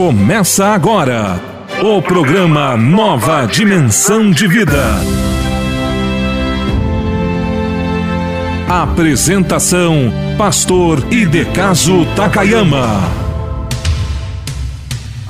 [0.00, 1.38] Começa agora
[1.82, 4.82] o programa Nova Dimensão de Vida.
[8.66, 13.29] Apresentação: Pastor Idecaso Takayama.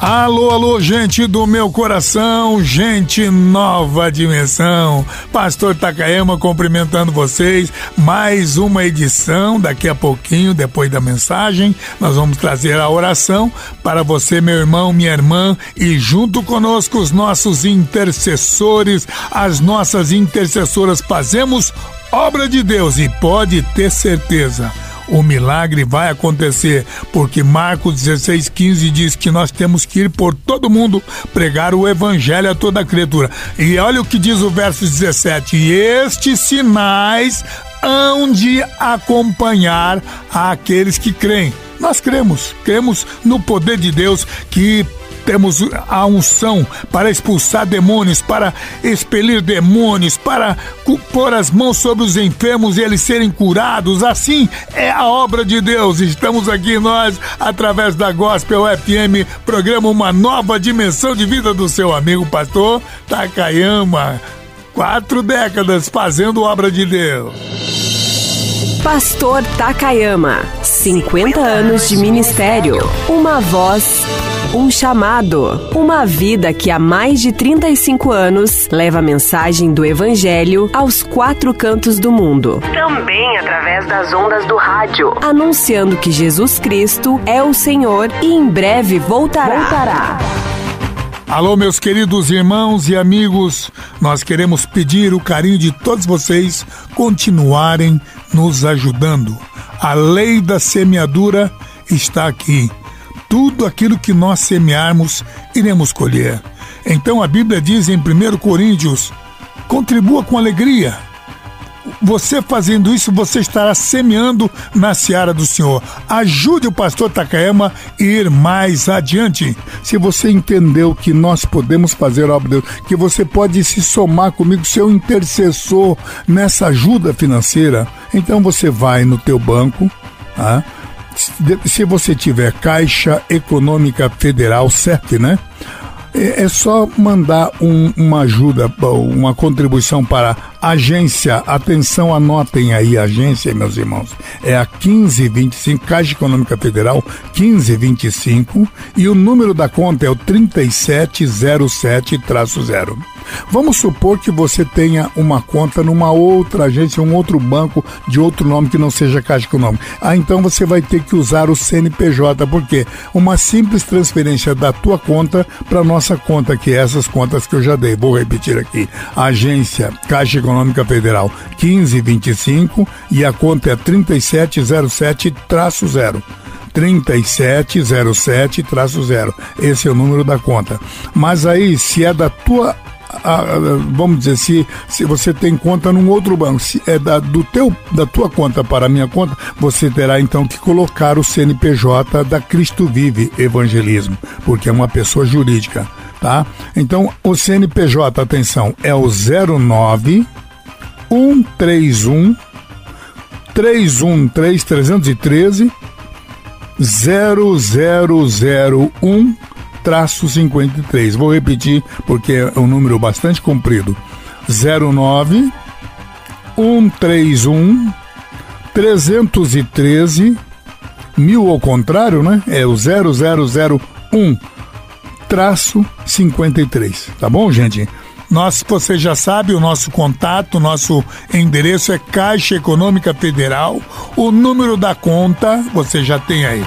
[0.03, 5.05] Alô, alô, gente do meu coração, gente nova dimensão.
[5.31, 7.71] Pastor Takayama cumprimentando vocês.
[7.99, 9.61] Mais uma edição.
[9.61, 13.53] Daqui a pouquinho, depois da mensagem, nós vamos trazer a oração
[13.83, 21.03] para você, meu irmão, minha irmã, e junto conosco os nossos intercessores, as nossas intercessoras.
[21.03, 21.75] Fazemos
[22.11, 24.73] obra de Deus e pode ter certeza
[25.11, 30.71] o milagre vai acontecer, porque Marcos 16,15 diz que nós temos que ir por todo
[30.71, 31.03] mundo
[31.35, 33.31] pregar o evangelho a toda criatura.
[33.59, 37.45] E olha o que diz o verso 17: E estes sinais
[37.83, 41.53] hão de acompanhar aqueles que creem.
[41.79, 44.85] Nós cremos, cremos no poder de Deus que
[45.31, 50.57] temos a unção para expulsar demônios, para expelir demônios, para
[51.13, 54.03] pôr as mãos sobre os enfermos e eles serem curados.
[54.03, 56.01] Assim é a obra de Deus.
[56.01, 61.95] Estamos aqui nós, através da Gospel FM, programa Uma Nova Dimensão de Vida do seu
[61.95, 64.21] amigo pastor Takayama.
[64.75, 67.33] Quatro décadas fazendo obra de Deus.
[68.83, 74.05] Pastor Takayama, 50 anos de ministério, uma voz
[74.55, 75.69] um chamado.
[75.75, 81.55] Uma vida que há mais de 35 anos leva a mensagem do Evangelho aos quatro
[81.55, 82.61] cantos do mundo.
[82.75, 85.15] Também através das ondas do rádio.
[85.23, 89.61] Anunciando que Jesus Cristo é o Senhor e em breve voltará.
[89.61, 90.19] voltará.
[91.29, 93.71] Alô, meus queridos irmãos e amigos,
[94.01, 98.01] nós queremos pedir o carinho de todos vocês continuarem
[98.35, 99.39] nos ajudando.
[99.81, 101.53] A lei da semeadura
[101.89, 102.69] está aqui
[103.31, 106.43] tudo aquilo que nós semearmos, iremos colher.
[106.85, 109.13] Então a Bíblia diz em 1 Coríntios:
[109.69, 110.99] contribua com alegria.
[112.03, 115.83] Você fazendo isso, você estará semeando na seara do Senhor.
[116.09, 119.57] Ajude o pastor Takayama a ir mais adiante.
[119.83, 123.81] Se você entendeu que nós podemos fazer a obra de Deus, que você pode se
[123.81, 125.97] somar comigo, seu intercessor
[126.29, 129.91] nessa ajuda financeira, então você vai no teu banco,
[130.37, 130.63] ah,
[131.65, 135.39] se você tiver Caixa Econômica Federal, CEF, né?
[136.13, 141.37] É, é só mandar um, uma ajuda, uma contribuição para agência.
[141.47, 144.11] Atenção, anotem aí agência, meus irmãos.
[144.43, 147.05] É a 1525, Caixa Econômica Federal
[147.39, 148.67] 1525
[148.97, 152.97] e o número da conta é o 3707-0.
[153.51, 158.47] Vamos supor que você tenha uma conta numa outra agência, um outro banco de outro
[158.47, 159.85] nome que não seja Caixa Econômica.
[160.01, 164.99] Ah, então você vai ter que usar o CNPJ, porque uma simples transferência da tua
[164.99, 167.97] conta para nossa conta, que é essas contas que eu já dei.
[167.97, 168.89] Vou repetir aqui.
[169.15, 171.31] Agência Caixa Econômica Federal
[171.61, 176.23] 1525 e a conta é 3707-0.
[176.75, 179.35] 3707-0.
[179.59, 180.79] Esse é o número da conta.
[181.15, 182.77] Mas aí, se é da tua
[183.25, 183.45] a,
[183.93, 187.75] vamos dizer, se, se você tem conta num outro banco, se é da, do teu,
[187.93, 192.41] da tua conta para a minha conta, você terá então que colocar o CNPJ da
[192.41, 195.87] Cristo Vive Evangelismo, porque é uma pessoa jurídica,
[196.21, 196.47] tá?
[196.77, 200.27] Então, o CNPJ, atenção, é o 09
[201.09, 202.37] 131
[203.53, 205.73] 313 313
[206.81, 207.11] 0001
[209.03, 209.50] traço
[209.83, 211.17] 53.
[211.17, 213.97] Vou repetir porque é um número bastante comprido.
[214.49, 215.51] 09
[216.57, 217.93] 131
[218.75, 220.37] 313
[221.17, 222.43] mil ao contrário, né?
[222.47, 224.39] É o 0001
[225.29, 227.11] traço 53.
[227.21, 227.89] Tá bom, gente?
[228.31, 231.05] Nós, você já sabe, o nosso contato, nosso
[231.35, 233.81] endereço é Caixa Econômica Federal.
[234.17, 236.65] O número da conta você já tem aí.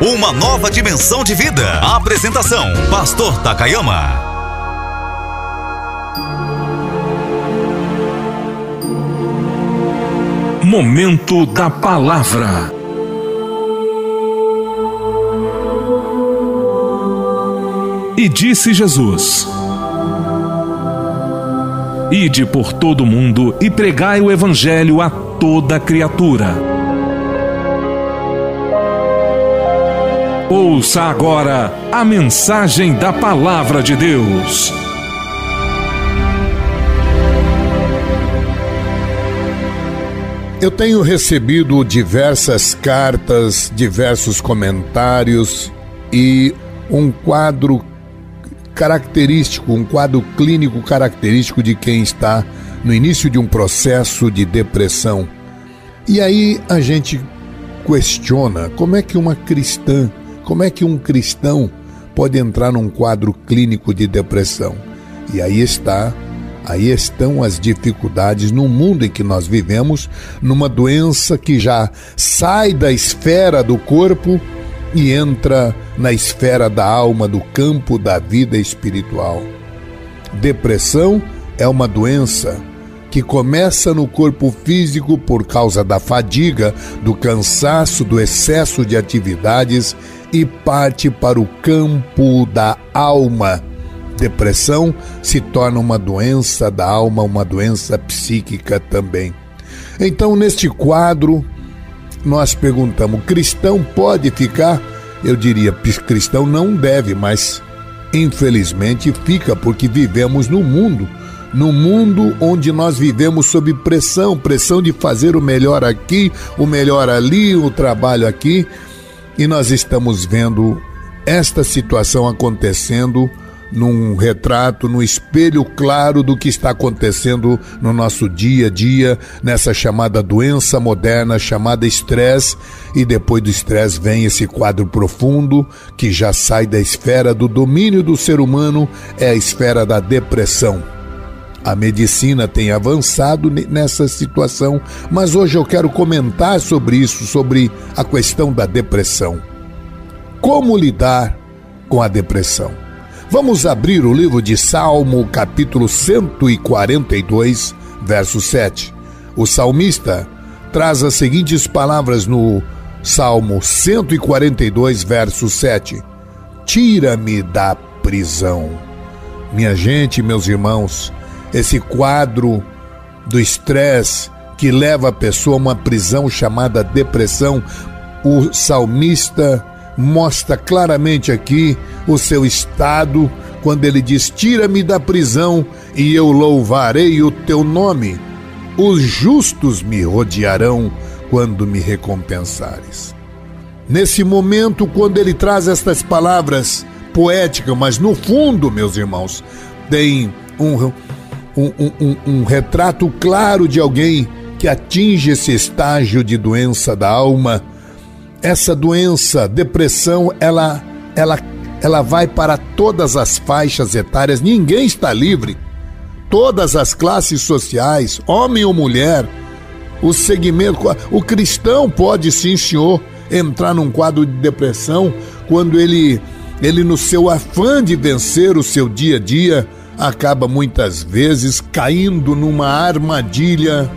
[0.00, 1.80] Uma nova dimensão de vida.
[1.80, 4.28] Apresentação: Pastor Takayama.
[10.62, 12.72] Momento da Palavra.
[18.16, 19.48] E disse Jesus:
[22.12, 26.77] Ide por todo o mundo e pregai o Evangelho a toda criatura.
[30.50, 34.72] Ouça agora a mensagem da Palavra de Deus.
[40.58, 45.70] Eu tenho recebido diversas cartas, diversos comentários
[46.10, 46.54] e
[46.90, 47.84] um quadro
[48.74, 52.42] característico, um quadro clínico característico de quem está
[52.82, 55.28] no início de um processo de depressão.
[56.08, 57.20] E aí a gente
[57.84, 60.10] questiona como é que uma cristã,
[60.48, 61.70] como é que um cristão
[62.14, 64.74] pode entrar num quadro clínico de depressão.
[65.34, 66.14] E aí está
[66.64, 70.08] Aí estão as dificuldades no mundo em que nós vivemos,
[70.42, 74.38] numa doença que já sai da esfera do corpo
[74.94, 79.42] e entra na esfera da alma, do campo da vida espiritual.
[80.34, 81.22] Depressão
[81.56, 82.60] é uma doença
[83.10, 89.96] que começa no corpo físico por causa da fadiga, do cansaço, do excesso de atividades
[90.32, 93.62] e parte para o campo da alma
[94.18, 94.92] Depressão
[95.22, 99.32] se torna uma doença da alma, uma doença psíquica também.
[100.00, 101.44] Então, neste quadro,
[102.24, 104.82] nós perguntamos: cristão pode ficar?
[105.22, 105.70] Eu diria:
[106.06, 107.62] cristão não deve, mas
[108.12, 111.08] infelizmente fica, porque vivemos no mundo
[111.54, 117.08] no mundo onde nós vivemos sob pressão pressão de fazer o melhor aqui, o melhor
[117.08, 118.66] ali, o trabalho aqui
[119.38, 120.82] e nós estamos vendo
[121.24, 123.30] esta situação acontecendo
[123.70, 129.74] num retrato, no espelho claro do que está acontecendo no nosso dia a dia, nessa
[129.74, 132.56] chamada doença moderna chamada estresse,
[132.94, 138.02] e depois do estresse vem esse quadro profundo que já sai da esfera do domínio
[138.02, 138.88] do ser humano,
[139.18, 140.97] é a esfera da depressão.
[141.64, 148.04] A medicina tem avançado nessa situação, mas hoje eu quero comentar sobre isso, sobre a
[148.04, 149.42] questão da depressão.
[150.40, 151.36] Como lidar
[151.88, 152.70] com a depressão?
[153.30, 158.94] Vamos abrir o livro de Salmo, capítulo 142, verso 7.
[159.36, 160.26] O salmista
[160.72, 162.62] traz as seguintes palavras no
[163.02, 166.02] Salmo 142, verso 7.
[166.64, 168.70] Tira-me da prisão.
[169.52, 171.12] Minha gente, meus irmãos,
[171.52, 172.62] esse quadro
[173.26, 177.62] do estresse que leva a pessoa a uma prisão chamada depressão,
[178.24, 179.64] o salmista
[179.96, 183.30] mostra claramente aqui o seu estado
[183.62, 185.64] quando ele diz: Tira-me da prisão
[185.94, 188.18] e eu louvarei o teu nome.
[188.76, 190.92] Os justos me rodearão
[191.30, 193.14] quando me recompensares.
[193.88, 199.42] Nesse momento, quando ele traz estas palavras poéticas, mas no fundo, meus irmãos,
[199.90, 200.92] tem um,
[201.62, 204.28] um, um, um retrato claro de alguém
[204.58, 207.62] que atinge esse estágio de doença da alma
[208.42, 210.82] essa doença, depressão, ela,
[211.16, 211.38] ela,
[211.80, 215.56] ela vai para todas as faixas etárias, ninguém está livre.
[216.30, 219.26] Todas as classes sociais, homem ou mulher,
[220.02, 225.12] o segmento, o cristão pode sim, senhor, entrar num quadro de depressão
[225.48, 226.20] quando ele,
[226.62, 229.66] ele no seu afã de vencer o seu dia a dia,
[229.98, 233.90] acaba muitas vezes caindo numa armadilha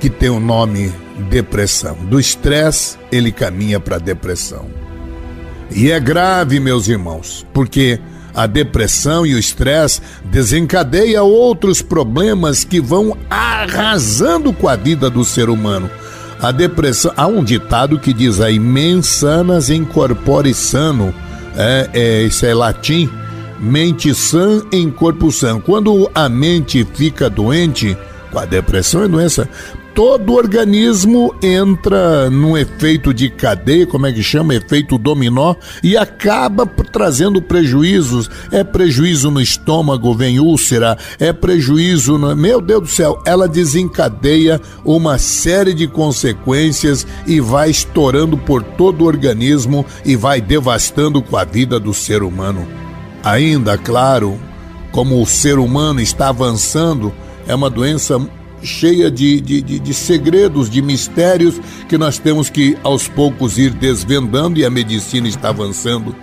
[0.00, 0.92] que tem o nome
[1.30, 1.94] depressão.
[2.10, 4.66] Do estresse, ele caminha para a depressão.
[5.70, 8.00] E é grave, meus irmãos, porque
[8.34, 15.24] a depressão e o estresse desencadeia outros problemas que vão arrasando com a vida do
[15.24, 15.88] ser humano.
[16.40, 21.14] A depressão, há um ditado que diz aí, mensanas in corpore sano,
[21.56, 23.08] é, é, isso é latim,
[23.62, 25.60] mente sã em corpo sã.
[25.60, 27.96] Quando a mente fica doente,
[28.32, 29.48] com a depressão é doença,
[29.94, 34.54] todo o organismo entra num efeito de cadeia, como é que chama?
[34.54, 38.28] Efeito dominó, e acaba trazendo prejuízos.
[38.50, 42.34] É prejuízo no estômago, vem úlcera, é prejuízo no.
[42.34, 49.02] Meu Deus do céu, ela desencadeia uma série de consequências e vai estourando por todo
[49.02, 52.66] o organismo e vai devastando com a vida do ser humano.
[53.22, 54.38] Ainda, claro,
[54.90, 57.12] como o ser humano está avançando,
[57.46, 58.20] é uma doença
[58.62, 63.70] cheia de, de, de, de, segredos, de mistérios que nós temos que aos poucos ir
[63.70, 66.14] desvendando e a medicina está avançando.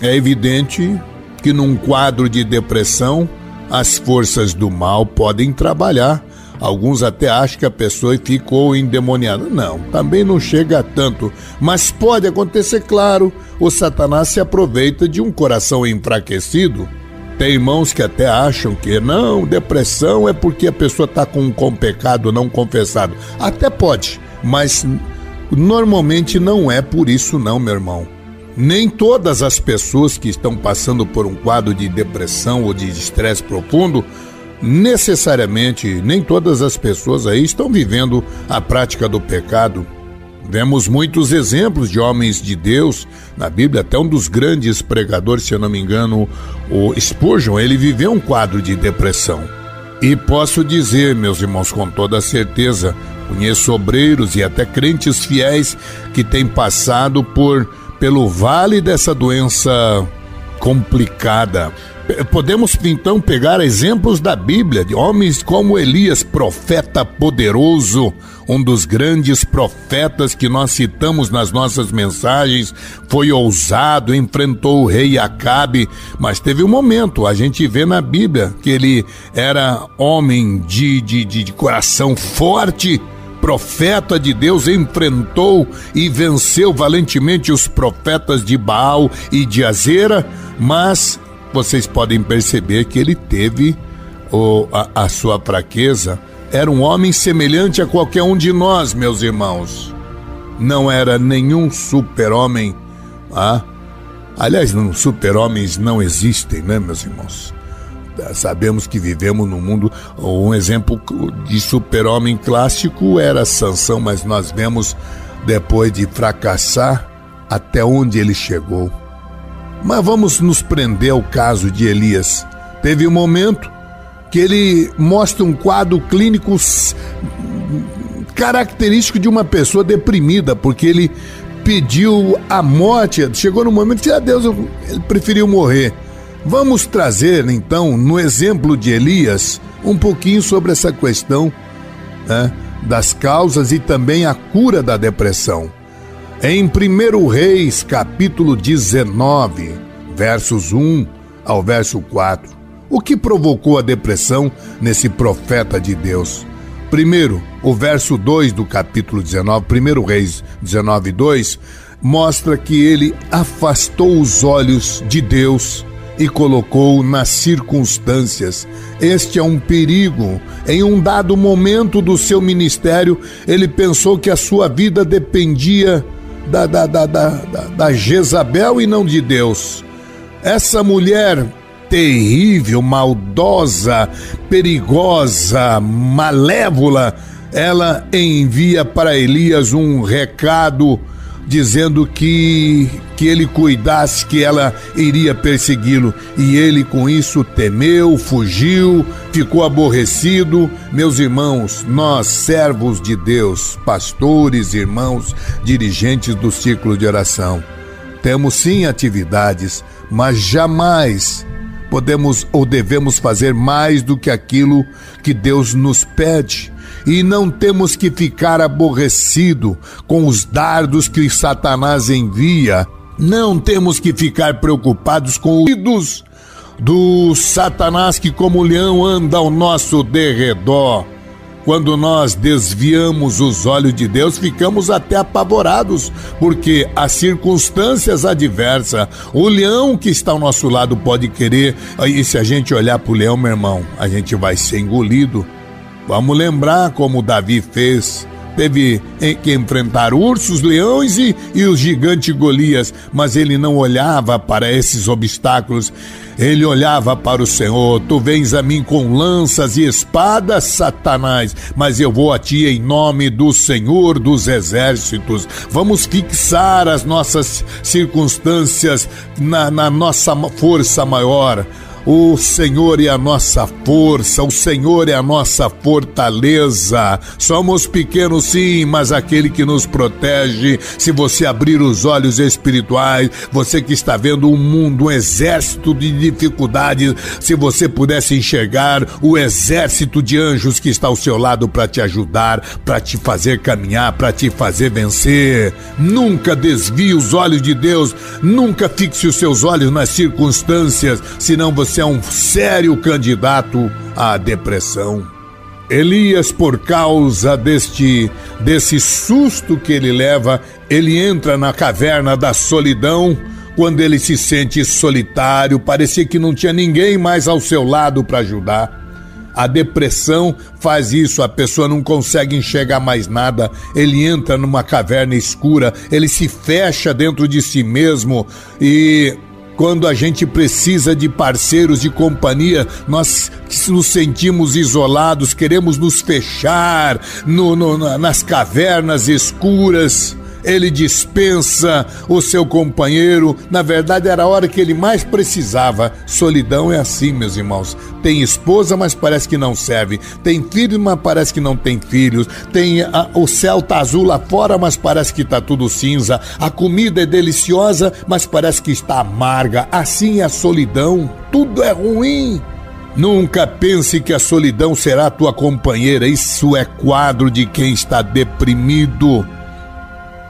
[0.00, 1.00] É evidente
[1.42, 3.28] que num quadro de depressão
[3.70, 6.24] as forças do mal podem trabalhar.
[6.60, 9.44] Alguns até acham que a pessoa ficou endemoniada.
[9.48, 11.32] Não, também não chega a tanto.
[11.60, 16.88] Mas pode acontecer, claro, o Satanás se aproveita de um coração enfraquecido
[17.38, 21.72] tem irmãos que até acham que não, depressão é porque a pessoa está com, com
[21.72, 23.14] pecado não confessado.
[23.38, 24.84] Até pode, mas
[25.48, 28.08] normalmente não é por isso não, meu irmão.
[28.56, 33.40] Nem todas as pessoas que estão passando por um quadro de depressão ou de estresse
[33.40, 34.04] profundo
[34.60, 39.86] necessariamente nem todas as pessoas aí estão vivendo a prática do pecado.
[40.50, 45.52] Vemos muitos exemplos de homens de Deus na Bíblia, até um dos grandes pregadores, se
[45.52, 46.26] eu não me engano,
[46.70, 49.42] o Spurgeon, ele viveu um quadro de depressão.
[50.00, 52.96] E posso dizer, meus irmãos, com toda certeza,
[53.28, 55.76] conheço obreiros e até crentes fiéis
[56.14, 60.06] que têm passado por pelo vale dessa doença
[60.58, 61.72] complicada.
[62.30, 68.14] Podemos então pegar exemplos da Bíblia de homens como Elias, profeta poderoso,
[68.48, 72.74] um dos grandes profetas que nós citamos nas nossas mensagens,
[73.08, 75.86] foi ousado, enfrentou o rei Acabe,
[76.18, 81.26] mas teve um momento, a gente vê na Bíblia que ele era homem de, de,
[81.26, 82.98] de, coração forte,
[83.38, 90.26] profeta de Deus enfrentou e venceu valentemente os profetas de Baal e de Azera,
[90.58, 91.20] mas
[91.52, 93.76] vocês podem perceber que ele teve
[94.30, 96.18] o, a, a sua fraqueza.
[96.50, 99.94] Era um homem semelhante a qualquer um de nós, meus irmãos.
[100.58, 102.74] Não era nenhum super-homem.
[103.32, 103.62] Ah?
[104.38, 107.54] Aliás, super-homens não existem, né, meus irmãos?
[108.34, 109.92] Sabemos que vivemos num mundo.
[110.18, 111.00] Um exemplo
[111.46, 114.96] de super-homem clássico era Sansão, mas nós vemos,
[115.46, 117.08] depois de fracassar,
[117.48, 118.90] até onde ele chegou.
[119.82, 122.46] Mas vamos nos prender ao caso de Elias.
[122.82, 123.70] Teve um momento
[124.30, 126.56] que ele mostra um quadro clínico
[128.34, 131.10] característico de uma pessoa deprimida, porque ele
[131.64, 135.92] pediu a morte, chegou no momento que, ah, Deus, ele preferiu morrer.
[136.44, 141.52] Vamos trazer, então, no exemplo de Elias, um pouquinho sobre essa questão
[142.26, 145.70] né, das causas e também a cura da depressão.
[146.40, 149.74] Em 1 Reis, capítulo 19,
[150.14, 151.04] versos 1
[151.44, 152.56] ao verso 4,
[152.88, 156.46] o que provocou a depressão nesse profeta de Deus?
[156.92, 161.58] Primeiro, o verso 2 do capítulo 19, 1 Reis 19, 2,
[162.00, 165.84] mostra que ele afastou os olhos de Deus
[166.20, 168.66] e colocou nas circunstâncias.
[169.00, 170.40] Este é um perigo.
[170.68, 176.04] Em um dado momento do seu ministério, ele pensou que a sua vida dependia
[176.48, 177.28] da, da, da, da,
[177.76, 179.84] da Jezabel e não de Deus.
[180.42, 181.46] Essa mulher
[181.88, 184.08] terrível, maldosa,
[184.48, 187.14] perigosa, malévola,
[187.52, 191.00] ela envia para Elias um recado
[191.48, 199.04] dizendo que que ele cuidasse que ela iria persegui-lo, e ele com isso temeu, fugiu,
[199.32, 200.70] ficou aborrecido.
[200.92, 207.64] Meus irmãos, nós servos de Deus, pastores, irmãos, dirigentes do ciclo de oração,
[208.22, 211.44] temos sim atividades, mas jamais
[211.90, 214.86] podemos ou devemos fazer mais do que aquilo
[215.24, 216.70] que Deus nos pede
[217.08, 222.86] e não temos que ficar aborrecido com os dardos que Satanás envia.
[223.18, 226.22] Não temos que ficar preocupados com os
[226.78, 231.06] do Satanás que como leão anda ao nosso derredor.
[231.64, 239.48] Quando nós desviamos os olhos de Deus, ficamos até apavorados, porque as circunstâncias adversas, o
[239.48, 241.74] leão que está ao nosso lado pode querer,
[242.06, 245.44] e se a gente olhar para o leão, meu irmão, a gente vai ser engolido.
[246.08, 248.26] Vamos lembrar como Davi fez.
[248.56, 249.00] Teve
[249.42, 255.06] que enfrentar ursos, leões e, e o gigante Golias, mas ele não olhava para esses
[255.06, 255.92] obstáculos,
[256.36, 258.00] ele olhava para o Senhor.
[258.00, 262.80] Tu vens a mim com lanças e espadas, Satanás, mas eu vou a ti em
[262.80, 265.46] nome do Senhor dos exércitos.
[265.70, 271.64] Vamos fixar as nossas circunstâncias na, na nossa força maior
[272.10, 277.20] o Senhor é a nossa força, o Senhor é a nossa fortaleza.
[277.36, 280.80] Somos pequenos, sim, mas aquele que nos protege.
[280.96, 286.10] Se você abrir os olhos espirituais, você que está vendo um mundo, um exército de
[286.10, 291.86] dificuldades, se você pudesse enxergar o exército de anjos que está ao seu lado para
[291.86, 295.74] te ajudar, para te fazer caminhar, para te fazer vencer.
[295.98, 301.97] Nunca desvie os olhos de Deus, nunca fixe os seus olhos nas circunstâncias, senão você
[302.00, 305.26] é um sério candidato à depressão.
[305.90, 313.36] Elias, por causa deste desse susto que ele leva, ele entra na caverna da solidão.
[313.74, 318.38] Quando ele se sente solitário, parecia que não tinha ninguém mais ao seu lado para
[318.38, 318.98] ajudar.
[319.54, 325.34] A depressão faz isso, a pessoa não consegue enxergar mais nada, ele entra numa caverna
[325.34, 328.46] escura, ele se fecha dentro de si mesmo
[328.80, 329.36] e
[329.78, 333.48] quando a gente precisa de parceiros de companhia, nós
[333.86, 342.64] nos sentimos isolados, queremos nos fechar no, no, nas cavernas escuras ele dispensa o seu
[342.66, 343.56] companheiro.
[343.70, 346.12] Na verdade, era a hora que ele mais precisava.
[346.26, 347.96] Solidão é assim, meus irmãos.
[348.22, 350.18] Tem esposa, mas parece que não serve.
[350.42, 352.46] Tem filhos, mas parece que não tem filhos.
[352.72, 356.40] Tem a, o céu tá azul lá fora, mas parece que tá tudo cinza.
[356.58, 359.88] A comida é deliciosa, mas parece que está amarga.
[359.90, 361.30] Assim é a solidão.
[361.52, 362.60] Tudo é ruim.
[363.16, 366.28] Nunca pense que a solidão será tua companheira.
[366.28, 369.44] Isso é quadro de quem está deprimido.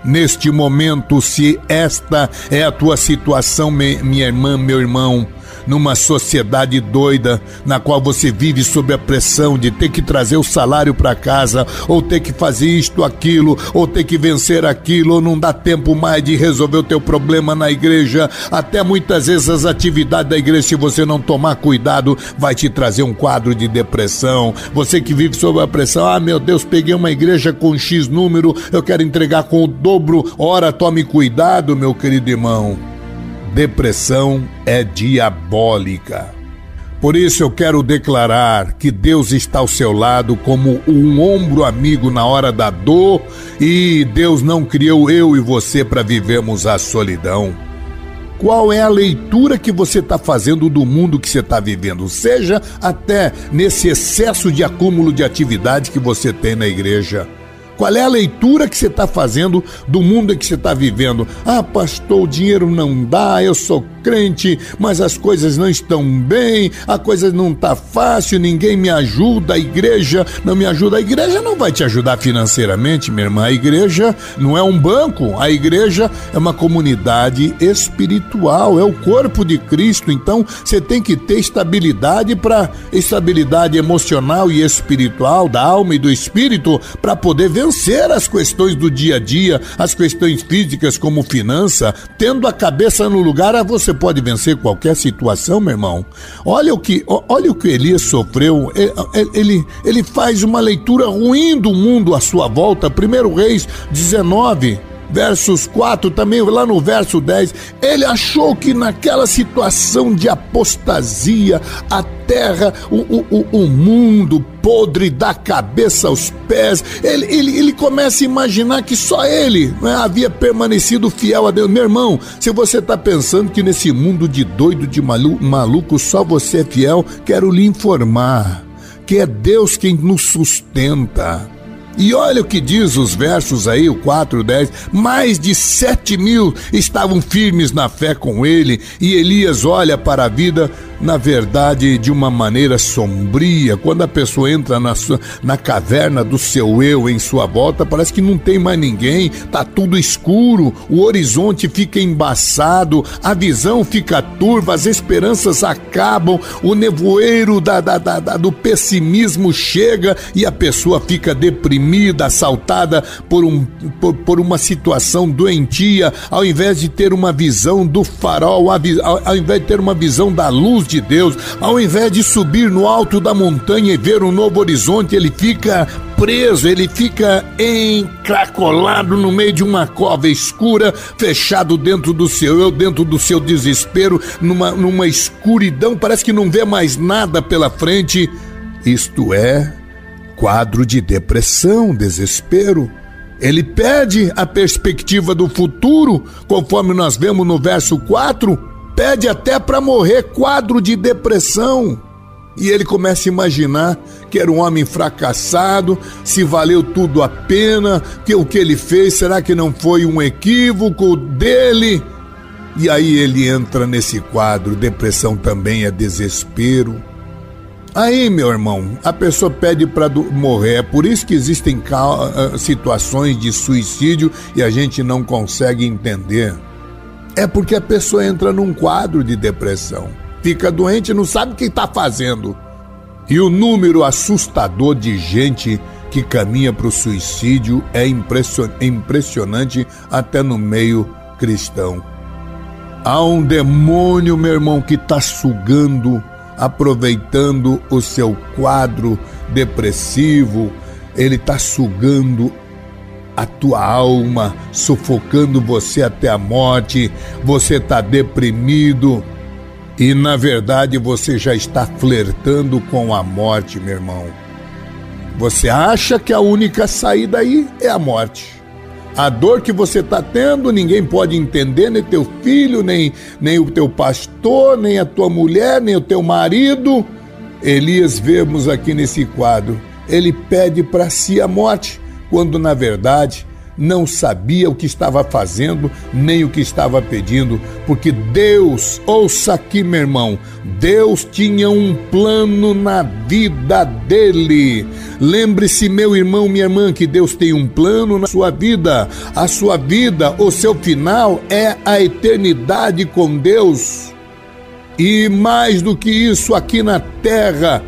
[0.05, 5.27] Neste momento, se esta é a tua situação, minha irmã, meu irmão,
[5.69, 10.43] numa sociedade doida na qual você vive sob a pressão de ter que trazer o
[10.43, 15.21] salário para casa, ou ter que fazer isto, aquilo, ou ter que vencer aquilo, ou
[15.21, 18.31] não dá tempo mais de resolver o teu problema na igreja.
[18.51, 23.03] Até muitas vezes as atividades da igreja, se você não tomar cuidado, vai te trazer
[23.03, 24.55] um quadro de depressão.
[24.73, 28.57] Você que vive sob a pressão, ah, meu Deus, peguei uma igreja com X número,
[28.73, 30.25] eu quero entregar com o dobro.
[30.39, 32.98] Ora, tome cuidado, meu querido irmão.
[33.55, 36.33] Depressão é diabólica.
[37.01, 42.11] Por isso eu quero declarar que Deus está ao seu lado como um ombro amigo
[42.11, 43.23] na hora da dor
[43.61, 47.55] e Deus não criou eu e você para vivermos a solidão.
[48.37, 52.09] Qual é a leitura que você está fazendo do mundo que você está vivendo?
[52.09, 57.29] Seja até nesse excesso de acúmulo de atividade que você tem na igreja.
[57.79, 61.27] Qual é a leitura que você está fazendo do mundo que você está vivendo?
[61.47, 66.73] Ah, pastor, o dinheiro não dá, eu sou crente, mas as coisas não estão bem,
[66.89, 70.97] a coisa não está fácil, ninguém me ajuda, a igreja não me ajuda.
[70.97, 73.45] A igreja não vai te ajudar financeiramente, minha irmã.
[73.45, 79.45] A igreja não é um banco, a igreja é uma comunidade espiritual, é o corpo
[79.45, 80.11] de Cristo.
[80.11, 86.11] Então você tem que ter estabilidade para estabilidade emocional e espiritual da alma e do
[86.11, 91.23] espírito para poder ver vencer as questões do dia a dia, as questões físicas como
[91.23, 96.05] finança, tendo a cabeça no lugar, ah, você pode vencer qualquer situação, meu irmão.
[96.47, 98.73] Olha o que, olha o que Elias sofreu.
[99.35, 102.89] Ele, ele faz uma leitura ruim do mundo à sua volta.
[102.89, 110.15] Primeiro Reis 19, versos 4, também lá no verso 10, ele achou que naquela situação
[110.15, 117.59] de apostasia, a terra, o, o, o mundo podre da cabeça aos pés, ele, ele,
[117.59, 121.71] ele começa a imaginar que só ele né, havia permanecido fiel a Deus.
[121.71, 126.23] Meu irmão, se você está pensando que nesse mundo de doido, de maluco, maluco, só
[126.23, 128.69] você é fiel, quero lhe informar
[129.09, 131.58] que é Deus quem nos sustenta.
[131.99, 134.73] E olha o que diz os versos aí, o 4, 10.
[134.93, 140.29] Mais de sete mil estavam firmes na fé com ele, e Elias olha para a
[140.29, 143.77] vida na verdade, de uma maneira sombria.
[143.77, 148.13] Quando a pessoa entra na, sua, na caverna do seu eu em sua volta, parece
[148.13, 154.21] que não tem mais ninguém, tá tudo escuro, o horizonte fica embaçado, a visão fica
[154.21, 161.01] turva, as esperanças acabam, o nevoeiro da, da, da, do pessimismo chega e a pessoa
[161.01, 161.88] fica deprimida,
[162.27, 163.65] assaltada por, um,
[164.01, 169.37] por, por uma situação doentia, ao invés de ter uma visão do farol, ao, ao
[169.37, 173.21] invés de ter uma visão da luz de Deus, ao invés de subir no alto
[173.21, 179.53] da montanha e ver um novo horizonte, ele fica preso, ele fica encracolado no meio
[179.53, 185.07] de uma cova escura, fechado dentro do seu eu, dentro do seu desespero, numa, numa
[185.07, 188.29] escuridão, parece que não vê mais nada pela frente.
[188.85, 189.73] Isto é
[190.39, 192.91] quadro de depressão, desespero.
[193.41, 199.81] Ele perde a perspectiva do futuro, conforme nós vemos no verso 4 pede até para
[199.81, 202.03] morrer quadro de depressão.
[202.57, 203.97] E ele começa a imaginar
[204.29, 209.15] que era um homem fracassado, se valeu tudo a pena, que o que ele fez
[209.15, 212.03] será que não foi um equívoco dele?
[212.77, 217.01] E aí ele entra nesse quadro, depressão também é desespero.
[217.99, 220.75] Aí, meu irmão, a pessoa pede para morrer.
[220.75, 226.55] É por isso que existem ah, situações de suicídio e a gente não consegue entender
[227.39, 230.09] é porque a pessoa entra num quadro de depressão,
[230.43, 232.57] fica doente não sabe o que está fazendo.
[233.31, 235.81] E o número assustador de gente
[236.11, 238.05] que caminha para o suicídio é
[238.81, 241.09] impressionante até no meio
[241.39, 242.03] cristão.
[243.05, 246.21] Há um demônio, meu irmão, que está sugando,
[246.59, 249.19] aproveitando o seu quadro
[249.51, 250.73] depressivo,
[251.17, 252.53] ele está sugando
[253.37, 257.11] a tua alma, sufocando você até a morte,
[257.45, 259.23] você está deprimido
[259.99, 264.27] e na verdade você já está flertando com a morte, meu irmão.
[265.39, 268.58] Você acha que a única saída aí é a morte.
[269.19, 273.69] A dor que você está tendo, ninguém pode entender, nem teu filho, nem, nem o
[273.69, 277.05] teu pastor, nem a tua mulher, nem o teu marido.
[277.61, 282.01] Elias, vemos aqui nesse quadro, ele pede para si a morte,
[282.31, 283.45] quando na verdade
[283.79, 289.83] não sabia o que estava fazendo, nem o que estava pedindo, porque Deus, ouça aqui,
[289.83, 290.39] meu irmão,
[290.81, 294.87] Deus tinha um plano na vida dele.
[295.21, 299.09] Lembre-se, meu irmão, minha irmã, que Deus tem um plano na sua vida.
[299.35, 304.13] A sua vida, o seu final é a eternidade com Deus.
[304.99, 307.83] E mais do que isso, aqui na terra,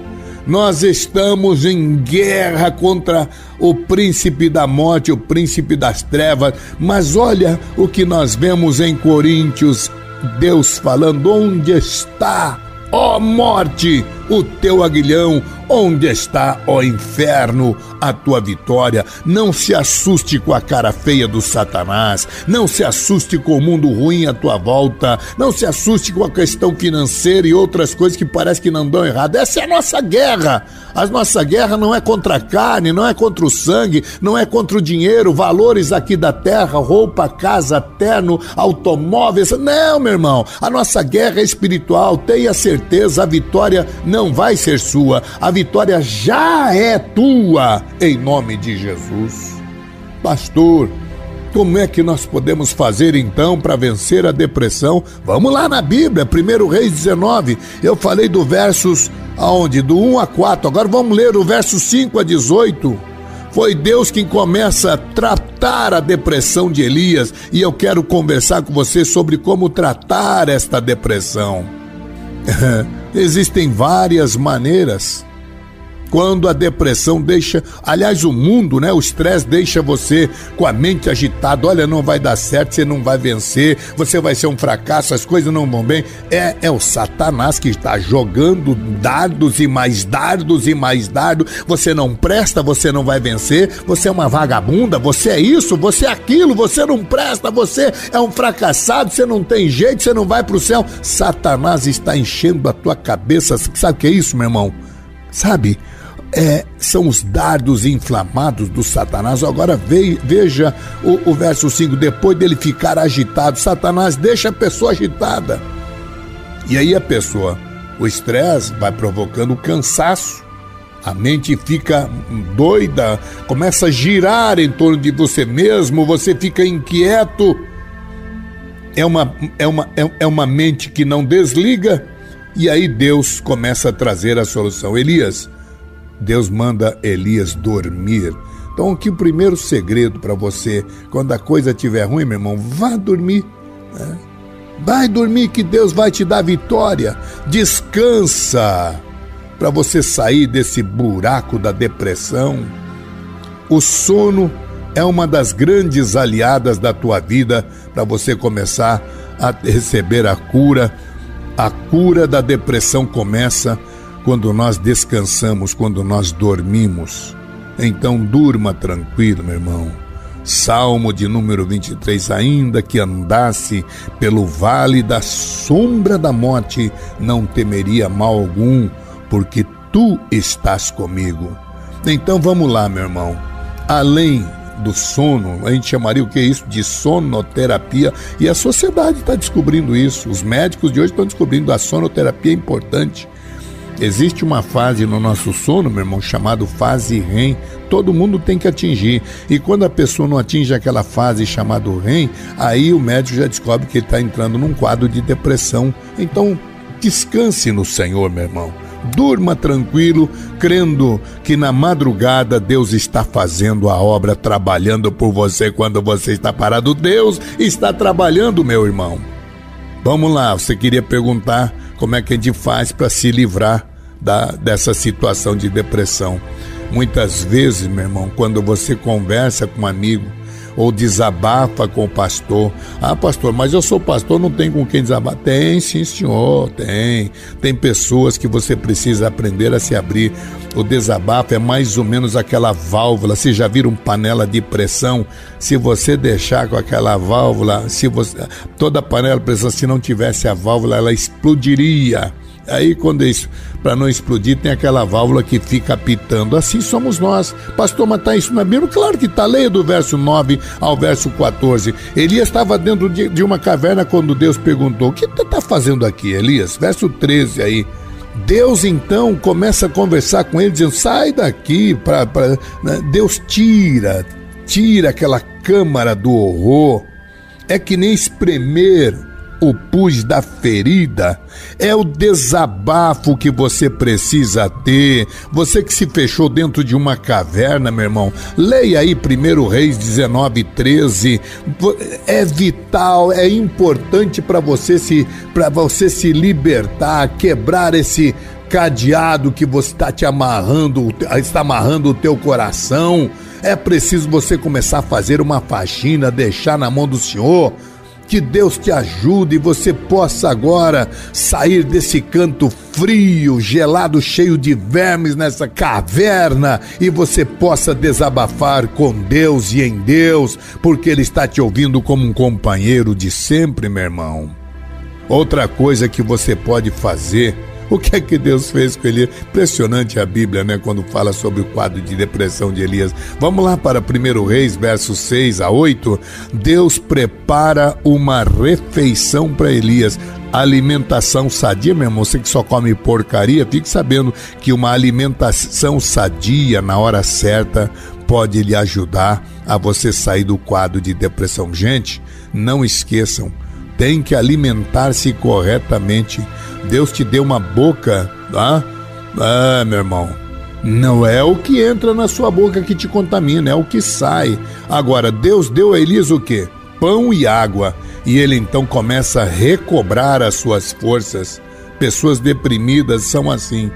[0.51, 6.55] nós estamos em guerra contra o príncipe da morte, o príncipe das trevas.
[6.77, 9.89] Mas olha o que nós vemos em Coríntios:
[10.41, 12.59] Deus falando: onde está,
[12.91, 15.43] ó morte, o teu aguilhão?
[15.69, 19.05] Onde está, ó inferno, a tua vitória?
[19.25, 23.89] Não se assuste com a cara feia do Satanás, não se assuste com o mundo
[23.89, 28.25] ruim à tua volta, não se assuste com a questão financeira e outras coisas que
[28.25, 29.37] parece que não dão errado.
[29.37, 30.67] Essa é a nossa guerra.
[30.93, 34.45] A nossa guerra não é contra a carne, não é contra o sangue, não é
[34.45, 39.51] contra o dinheiro, valores aqui da terra, roupa, casa, terno, automóveis.
[39.53, 40.45] Não, meu irmão.
[40.61, 42.19] A nossa guerra é espiritual.
[42.19, 45.23] Tenha certeza, a vitória não vai ser sua.
[45.41, 49.55] A vitória já é tua, em nome de Jesus.
[50.23, 50.89] Pastor,
[51.53, 55.03] como é que nós podemos fazer então para vencer a depressão?
[55.25, 57.59] Vamos lá na Bíblia, 1 Reis 19.
[57.83, 59.83] Eu falei do versos aonde?
[59.83, 60.69] Do 1 a 4.
[60.69, 62.99] Agora vamos ler o verso 5 a 18.
[63.51, 68.73] Foi Deus quem começa a tratar a depressão de Elias e eu quero conversar com
[68.73, 71.65] você sobre como tratar esta depressão.
[73.15, 75.27] Existem várias maneiras
[76.11, 78.93] quando a depressão deixa, aliás, o mundo, né?
[78.93, 81.67] O estresse deixa você com a mente agitada.
[81.67, 85.25] Olha, não vai dar certo, você não vai vencer, você vai ser um fracasso, as
[85.25, 86.05] coisas não vão bem.
[86.31, 91.65] É, é o Satanás que está jogando dardos e mais dardos e mais dardos.
[91.67, 93.71] Você não presta, você não vai vencer.
[93.87, 98.21] Você é uma vagabunda, você é isso, você é aquilo, você não presta, você é
[98.21, 100.85] um fracassado, você não tem jeito, você não vai para o céu.
[101.03, 103.57] Satanás está enchendo a tua cabeça.
[103.75, 104.73] Sabe o que é isso, meu irmão?
[105.31, 105.79] Sabe?
[106.33, 109.43] É, são os dardos inflamados do Satanás.
[109.43, 115.61] Agora veja o, o verso 5: depois dele ficar agitado, Satanás deixa a pessoa agitada.
[116.69, 117.59] E aí a pessoa,
[117.99, 120.45] o estresse vai provocando cansaço.
[121.03, 122.11] A mente fica
[122.55, 127.59] doida, começa a girar em torno de você mesmo, você fica inquieto.
[128.95, 132.05] É uma, é uma, é, é uma mente que não desliga,
[132.55, 134.99] e aí Deus começa a trazer a solução.
[134.99, 135.49] Elias,
[136.21, 138.35] Deus manda Elias dormir.
[138.73, 142.97] Então, aqui o primeiro segredo para você, quando a coisa estiver ruim, meu irmão, vá
[142.97, 143.45] dormir.
[143.93, 144.19] Né?
[144.85, 147.17] Vai dormir que Deus vai te dar vitória.
[147.47, 149.01] Descansa
[149.59, 152.65] para você sair desse buraco da depressão.
[153.69, 154.51] O sono
[154.95, 159.03] é uma das grandes aliadas da tua vida para você começar
[159.39, 160.93] a receber a cura.
[161.57, 163.79] A cura da depressão começa
[164.25, 167.37] quando nós descansamos, quando nós dormimos.
[167.79, 169.91] Então durma tranquilo, meu irmão.
[170.45, 173.85] Salmo de número 23: Ainda que andasse
[174.19, 178.89] pelo vale da sombra da morte, não temeria mal algum,
[179.29, 181.57] porque tu estás comigo.
[182.07, 183.39] Então vamos lá, meu irmão.
[183.87, 184.45] Além
[184.81, 189.35] do sono, a gente chamaria o que é isso de sonoterapia, e a sociedade está
[189.35, 190.31] descobrindo isso.
[190.31, 193.29] Os médicos de hoje estão descobrindo a sonoterapia é importante.
[194.01, 197.55] Existe uma fase no nosso sono, meu irmão, chamado fase REM.
[197.91, 199.21] Todo mundo tem que atingir.
[199.49, 203.87] E quando a pessoa não atinge aquela fase chamada REM, aí o médico já descobre
[203.87, 205.95] que ele está entrando num quadro de depressão.
[206.19, 206.59] Então,
[206.99, 208.73] descanse no Senhor, meu irmão.
[209.15, 216.01] Durma tranquilo, crendo que na madrugada Deus está fazendo a obra, trabalhando por você quando
[216.01, 216.95] você está parado.
[216.95, 219.19] Deus está trabalhando, meu irmão.
[220.03, 223.90] Vamos lá, você queria perguntar como é que a gente faz para se livrar
[224.21, 226.41] da, dessa situação de depressão.
[226.91, 230.27] Muitas vezes, meu irmão, quando você conversa com um amigo,
[230.77, 232.73] ou desabafa com o pastor.
[233.01, 235.39] Ah, pastor, mas eu sou pastor, não tem com quem desabafar.
[235.41, 237.31] Tem, sim, senhor, tem.
[237.61, 240.33] Tem pessoas que você precisa aprender a se abrir.
[240.75, 243.35] O desabafo é mais ou menos aquela válvula.
[243.35, 245.27] Vocês já viram panela de pressão?
[245.59, 248.37] Se você deixar com aquela válvula, se você
[248.79, 252.33] toda panela de pressão, se não tivesse a válvula, ela explodiria.
[252.67, 253.49] Aí quando isso,
[253.83, 256.57] para não explodir, tem aquela válvula que fica apitando.
[256.57, 257.55] Assim somos nós.
[257.77, 258.89] Pastor, mas tá isso na Bíblia?
[258.89, 259.47] Claro que tá.
[259.47, 261.95] Leia do verso 9 ao verso 14.
[262.15, 266.07] Elias estava dentro de, de, uma caverna quando Deus perguntou: O que tu tá fazendo
[266.07, 266.77] aqui, Elias?
[266.77, 267.87] Verso 13 aí.
[268.47, 271.95] Deus então começa a conversar com ele, dizendo: sai daqui.
[271.95, 272.51] Pra, pra...
[272.83, 273.01] Né?
[273.11, 274.25] Deus tira,
[274.67, 277.05] tira aquela câmara do horror.
[277.69, 279.30] É que nem espremer
[279.61, 281.39] o pus da ferida,
[281.79, 285.27] é o desabafo que você precisa ter.
[285.53, 290.65] Você que se fechou dentro de uma caverna, meu irmão, leia aí 1 Reis 19,
[290.65, 291.41] 13.
[292.27, 298.35] É vital, é importante para você se para você se libertar, quebrar esse
[298.71, 303.29] cadeado que você está te amarrando, está amarrando o teu coração.
[303.63, 307.75] É preciso você começar a fazer uma faxina, deixar na mão do Senhor
[308.31, 314.73] que Deus te ajude e você possa agora sair desse canto frio, gelado, cheio de
[314.73, 321.49] vermes nessa caverna e você possa desabafar com Deus e em Deus, porque Ele está
[321.49, 324.49] te ouvindo como um companheiro de sempre, meu irmão.
[325.29, 327.57] Outra coisa que você pode fazer
[327.91, 329.29] o que é que Deus fez com Elias?
[329.43, 330.79] Impressionante a Bíblia, né?
[330.79, 333.15] Quando fala sobre o quadro de depressão de Elias.
[333.39, 336.19] Vamos lá para 1 Reis, versos 6 a 8.
[336.55, 340.19] Deus prepara uma refeição para Elias
[340.53, 346.83] alimentação sadia, meu irmão, você que só come porcaria, fique sabendo que uma alimentação sadia
[346.83, 347.91] na hora certa
[348.27, 351.73] pode lhe ajudar a você sair do quadro de depressão.
[351.73, 352.21] Gente,
[352.53, 353.53] não esqueçam,
[354.01, 356.41] tem que alimentar-se corretamente.
[356.89, 358.83] Deus te deu uma boca, tá?
[359.39, 360.31] Ah, meu irmão.
[360.83, 364.59] Não é o que entra na sua boca que te contamina, é o que sai.
[364.89, 366.67] Agora, Deus deu a Elias o quê?
[366.99, 367.95] Pão e água.
[368.25, 371.61] E ele então começa a recobrar as suas forças.
[371.99, 373.91] Pessoas deprimidas são assim,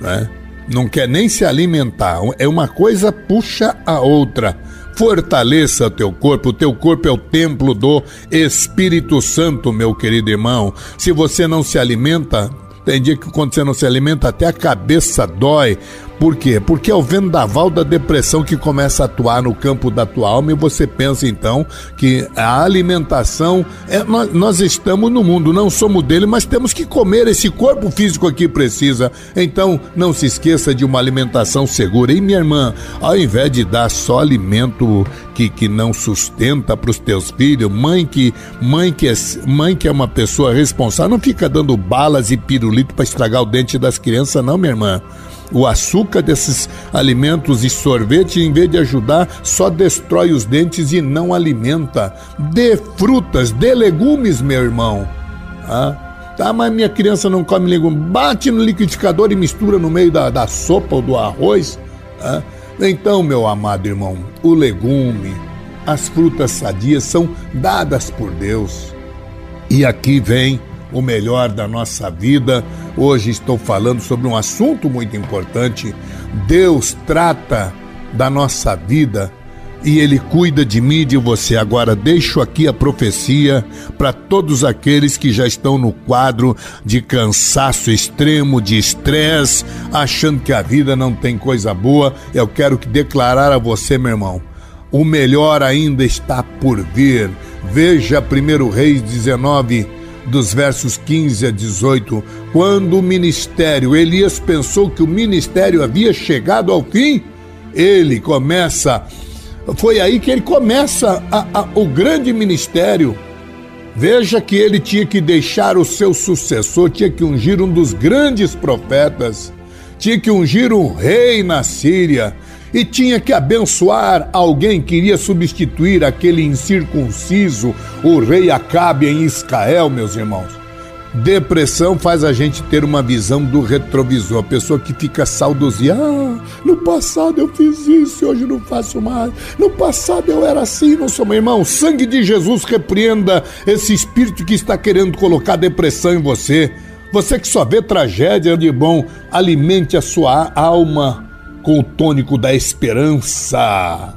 [0.00, 0.28] né?
[0.68, 2.18] Não quer nem se alimentar.
[2.40, 4.58] É uma coisa puxa a outra.
[4.96, 10.72] Fortaleça teu corpo, o teu corpo é o templo do Espírito Santo, meu querido irmão.
[10.96, 12.50] Se você não se alimenta,
[12.84, 15.78] tem dia que quando você não se alimenta, até a cabeça dói.
[16.18, 16.60] Por quê?
[16.60, 20.52] Porque é o vendaval da depressão que começa a atuar no campo da tua alma
[20.52, 26.02] e você pensa então que a alimentação é nós, nós estamos no mundo, não somos
[26.02, 29.10] dele, mas temos que comer esse corpo físico aqui precisa.
[29.34, 32.12] Então não se esqueça de uma alimentação segura.
[32.12, 36.98] E minha irmã, ao invés de dar só alimento que, que não sustenta para os
[36.98, 39.14] teus filhos, mãe que mãe que é
[39.46, 43.46] mãe que é uma pessoa responsável, não fica dando balas e pirulito para estragar o
[43.46, 45.02] dente das crianças, não, minha irmã.
[45.52, 51.00] O açúcar desses alimentos e sorvete, em vez de ajudar, só destrói os dentes e
[51.00, 52.14] não alimenta.
[52.38, 55.08] Dê frutas, dê legumes, meu irmão.
[55.64, 57.98] Ah, tá, mas minha criança não come legumes.
[58.10, 61.78] Bate no liquidificador e mistura no meio da, da sopa ou do arroz.
[62.20, 62.42] Ah,
[62.80, 65.34] então, meu amado irmão, o legume,
[65.86, 68.94] as frutas sadias são dadas por Deus.
[69.70, 70.60] E aqui vem
[70.92, 72.64] o melhor da nossa vida.
[72.96, 75.94] Hoje estou falando sobre um assunto muito importante.
[76.46, 77.72] Deus trata
[78.12, 79.32] da nossa vida
[79.84, 81.56] e Ele cuida de mim e de você.
[81.56, 83.64] Agora, deixo aqui a profecia
[83.98, 90.52] para todos aqueles que já estão no quadro de cansaço extremo, de estresse, achando que
[90.52, 92.14] a vida não tem coisa boa.
[92.32, 94.40] Eu quero que declarar a você, meu irmão.
[94.90, 97.30] O melhor ainda está por vir.
[97.70, 99.86] Veja 1 Reis 19,
[100.26, 106.72] dos versos 15 a 18, quando o ministério, Elias pensou que o ministério havia chegado
[106.72, 107.22] ao fim,
[107.74, 109.04] ele começa,
[109.76, 113.16] foi aí que ele começa a, a, o grande ministério.
[113.96, 118.54] Veja que ele tinha que deixar o seu sucessor, tinha que ungir um dos grandes
[118.54, 119.52] profetas,
[119.98, 122.34] tinha que ungir um rei na Síria,
[122.74, 129.88] e tinha que abençoar alguém que iria substituir aquele incircunciso, o rei Acabe em Israel,
[129.88, 130.64] meus irmãos.
[131.14, 135.94] Depressão faz a gente ter uma visão do retrovisor, a pessoa que fica saudosista.
[135.94, 139.32] Ah, no passado eu fiz isso, hoje não faço mais.
[139.56, 141.64] No passado eu era assim, não sou meu irmão.
[141.64, 146.72] Sangue de Jesus repreenda esse espírito que está querendo colocar depressão em você.
[147.12, 151.33] Você que só vê tragédia de bom, alimente a sua alma
[151.64, 154.14] com o tônico da esperança.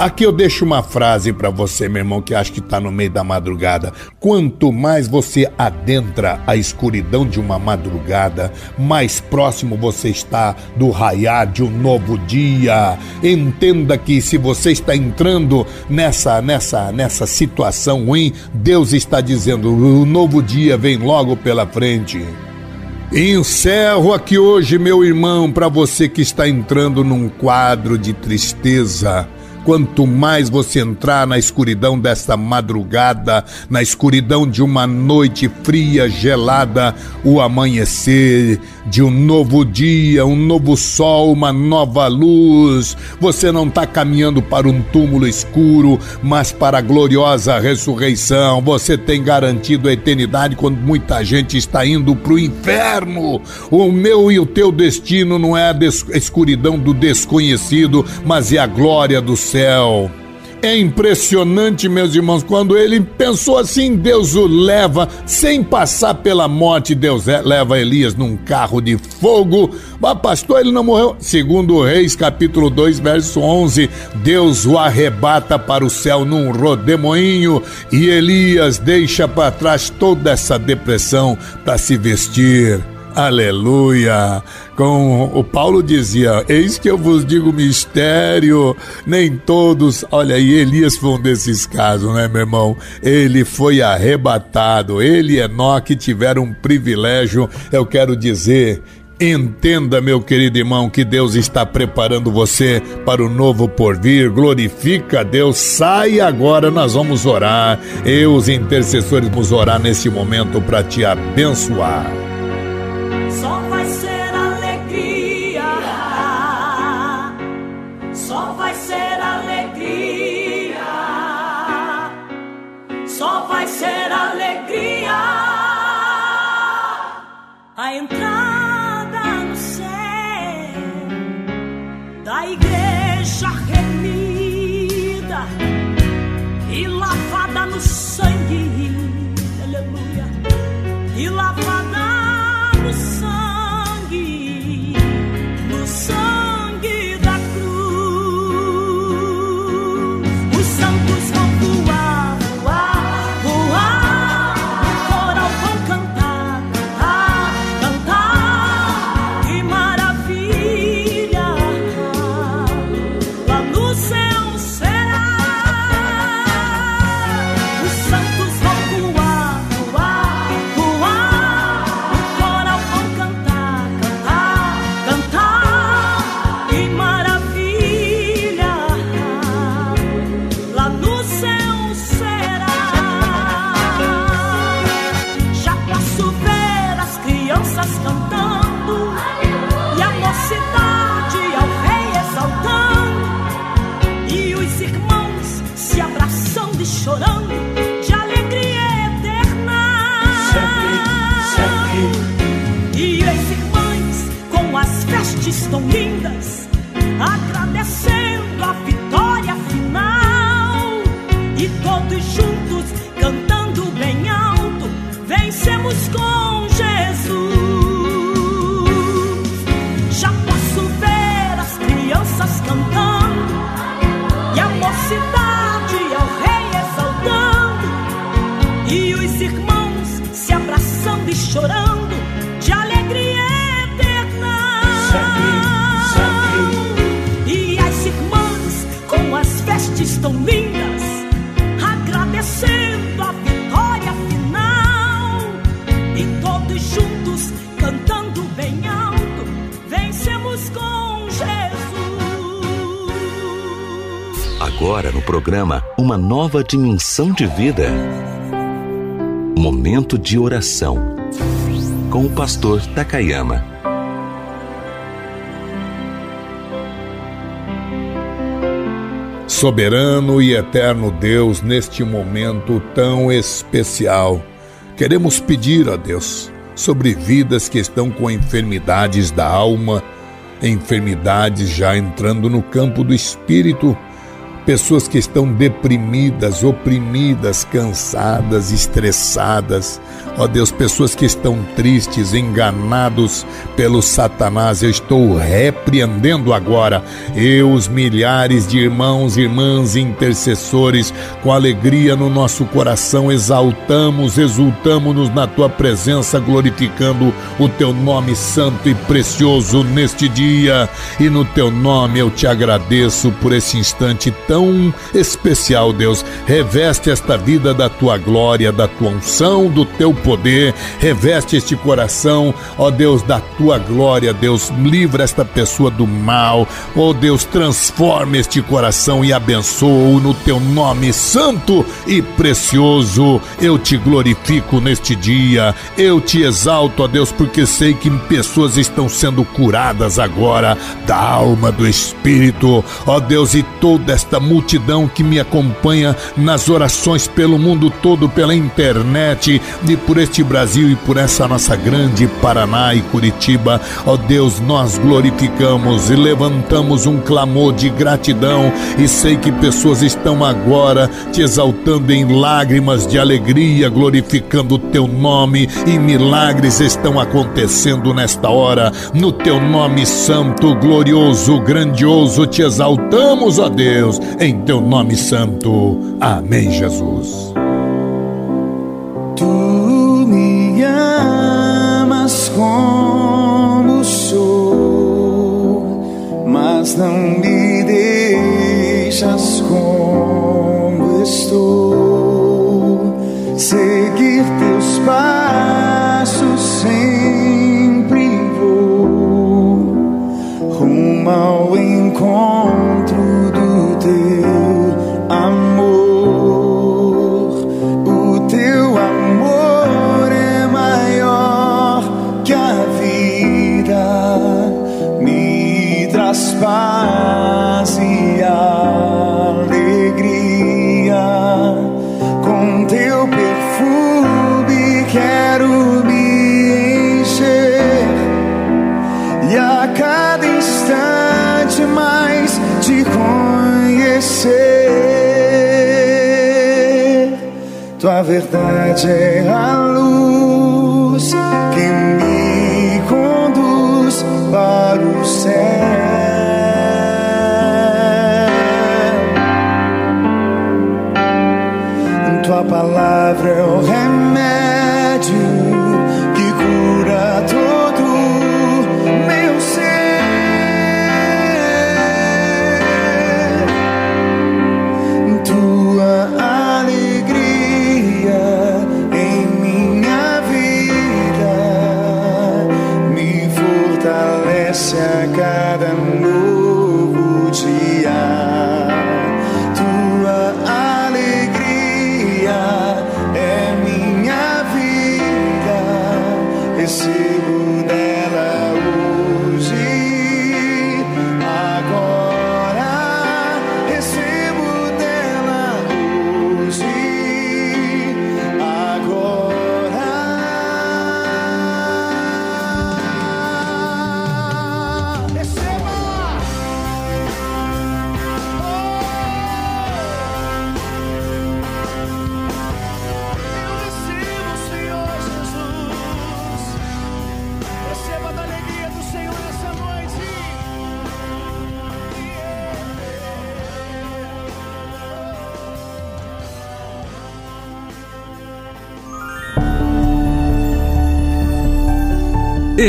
[0.00, 3.10] Aqui eu deixo uma frase para você, meu irmão, que acho que está no meio
[3.10, 3.92] da madrugada.
[4.18, 11.46] Quanto mais você adentra a escuridão de uma madrugada, mais próximo você está do raiar
[11.46, 12.98] de um novo dia.
[13.22, 20.06] Entenda que se você está entrando nessa nessa nessa situação ruim, Deus está dizendo: o
[20.06, 22.24] novo dia vem logo pela frente.
[23.12, 29.28] Encerro aqui hoje, meu irmão, para você que está entrando num quadro de tristeza.
[29.64, 36.94] Quanto mais você entrar na escuridão desta madrugada, na escuridão de uma noite fria, gelada,
[37.24, 38.60] o amanhecer
[38.90, 42.96] de um novo dia, um novo sol, uma nova luz.
[43.20, 48.60] Você não está caminhando para um túmulo escuro, mas para a gloriosa ressurreição.
[48.60, 53.40] Você tem garantido a eternidade quando muita gente está indo para o inferno.
[53.70, 58.66] O meu e o teu destino não é a escuridão do desconhecido, mas é a
[58.66, 60.10] glória do céu.
[60.62, 66.94] É impressionante, meus irmãos, quando ele pensou assim, Deus o leva, sem passar pela morte,
[66.94, 69.74] Deus é, leva Elias num carro de fogo.
[69.98, 71.16] Mas, pastor, ele não morreu.
[71.18, 78.08] Segundo Reis, capítulo 2, verso 11, Deus o arrebata para o céu num rodemoinho e
[78.08, 82.80] Elias deixa para trás toda essa depressão para se vestir
[83.14, 84.42] Aleluia!
[84.76, 90.04] Com o Paulo dizia: Eis que eu vos digo mistério, nem todos.
[90.10, 92.76] Olha aí, Elias foi um desses casos, né, meu irmão?
[93.02, 98.82] Ele foi arrebatado, ele e Enoque tiveram um privilégio, eu quero dizer.
[99.20, 104.30] Entenda, meu querido irmão, que Deus está preparando você para o novo porvir.
[104.30, 105.58] Glorifica a Deus.
[105.58, 107.78] Sai agora, nós vamos orar.
[108.02, 112.29] Eu, os intercessores, vamos orar nesse momento para te abençoar.
[205.70, 206.69] Programa
[256.60, 257.90] Nova Dimensão de Vida.
[259.56, 261.16] Momento de oração
[262.10, 263.64] com o pastor Takayama.
[269.46, 274.42] Soberano e eterno Deus, neste momento tão especial,
[274.98, 280.02] queremos pedir a Deus sobre vidas que estão com enfermidades da alma,
[280.62, 283.96] enfermidades já entrando no campo do espírito
[284.64, 290.00] pessoas que estão deprimidas, oprimidas, cansadas, estressadas.
[290.36, 293.44] Ó Deus, pessoas que estão tristes, enganados
[293.76, 294.82] pelo Satanás.
[294.82, 297.02] Eu estou repreendendo agora.
[297.34, 305.28] Eu, os milhares de irmãos e irmãs intercessores, com alegria no nosso coração, exaltamos, exultamos-nos
[305.34, 310.88] na tua presença, glorificando o teu nome santo e precioso neste dia.
[311.18, 316.24] E no teu nome eu te agradeço por esse instante tão especial, Deus.
[316.44, 320.74] Reveste esta vida da tua glória, da tua unção, do teu poder.
[320.98, 324.70] Reveste este coração, ó Deus, da tua glória, Deus.
[324.70, 326.66] Livra esta pessoa do mal.
[326.96, 333.40] Ó Deus, transforma este coração e abençoa no teu nome santo e precioso.
[333.60, 335.72] Eu te glorifico neste dia.
[335.96, 340.76] Eu te exalto, ó Deus, porque sei que pessoas estão sendo curadas agora
[341.06, 342.84] da alma, do espírito.
[343.06, 348.54] Ó Deus, e toda esta multidão que me acompanha nas orações pelo mundo todo, pela
[348.54, 353.80] internet e por este Brasil e por essa nossa grande Paraná e Curitiba.
[354.06, 360.44] Ó Deus, nós glorificamos e levantamos um clamor de gratidão e sei que pessoas estão
[360.44, 368.14] agora te exaltando em lágrimas de alegria, glorificando o teu nome e milagres estão acontecendo
[368.14, 368.92] nesta hora.
[369.12, 375.98] No teu nome santo, glorioso, grandioso, te exaltamos, ó Deus, em teu nome santo.
[376.20, 377.52] Amém, Jesus.
[379.36, 385.84] Tu me amas como sou,
[386.46, 393.16] mas não me deixas como estou.
[393.56, 398.28] Seguir teus passos sempre
[398.58, 399.94] vou
[400.78, 401.59] rumo ao
[438.40, 439.89] verdade é a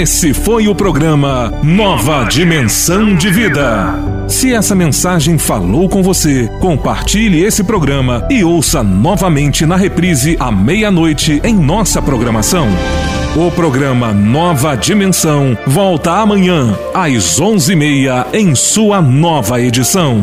[0.02, 3.94] Esse foi o programa Nova Dimensão de Vida.
[4.28, 10.52] Se essa mensagem falou com você, compartilhe esse programa e ouça novamente na reprise à
[10.52, 12.68] meia-noite em nossa programação.
[13.36, 20.20] O programa Nova Dimensão volta amanhã às onze e meia em sua nova edição.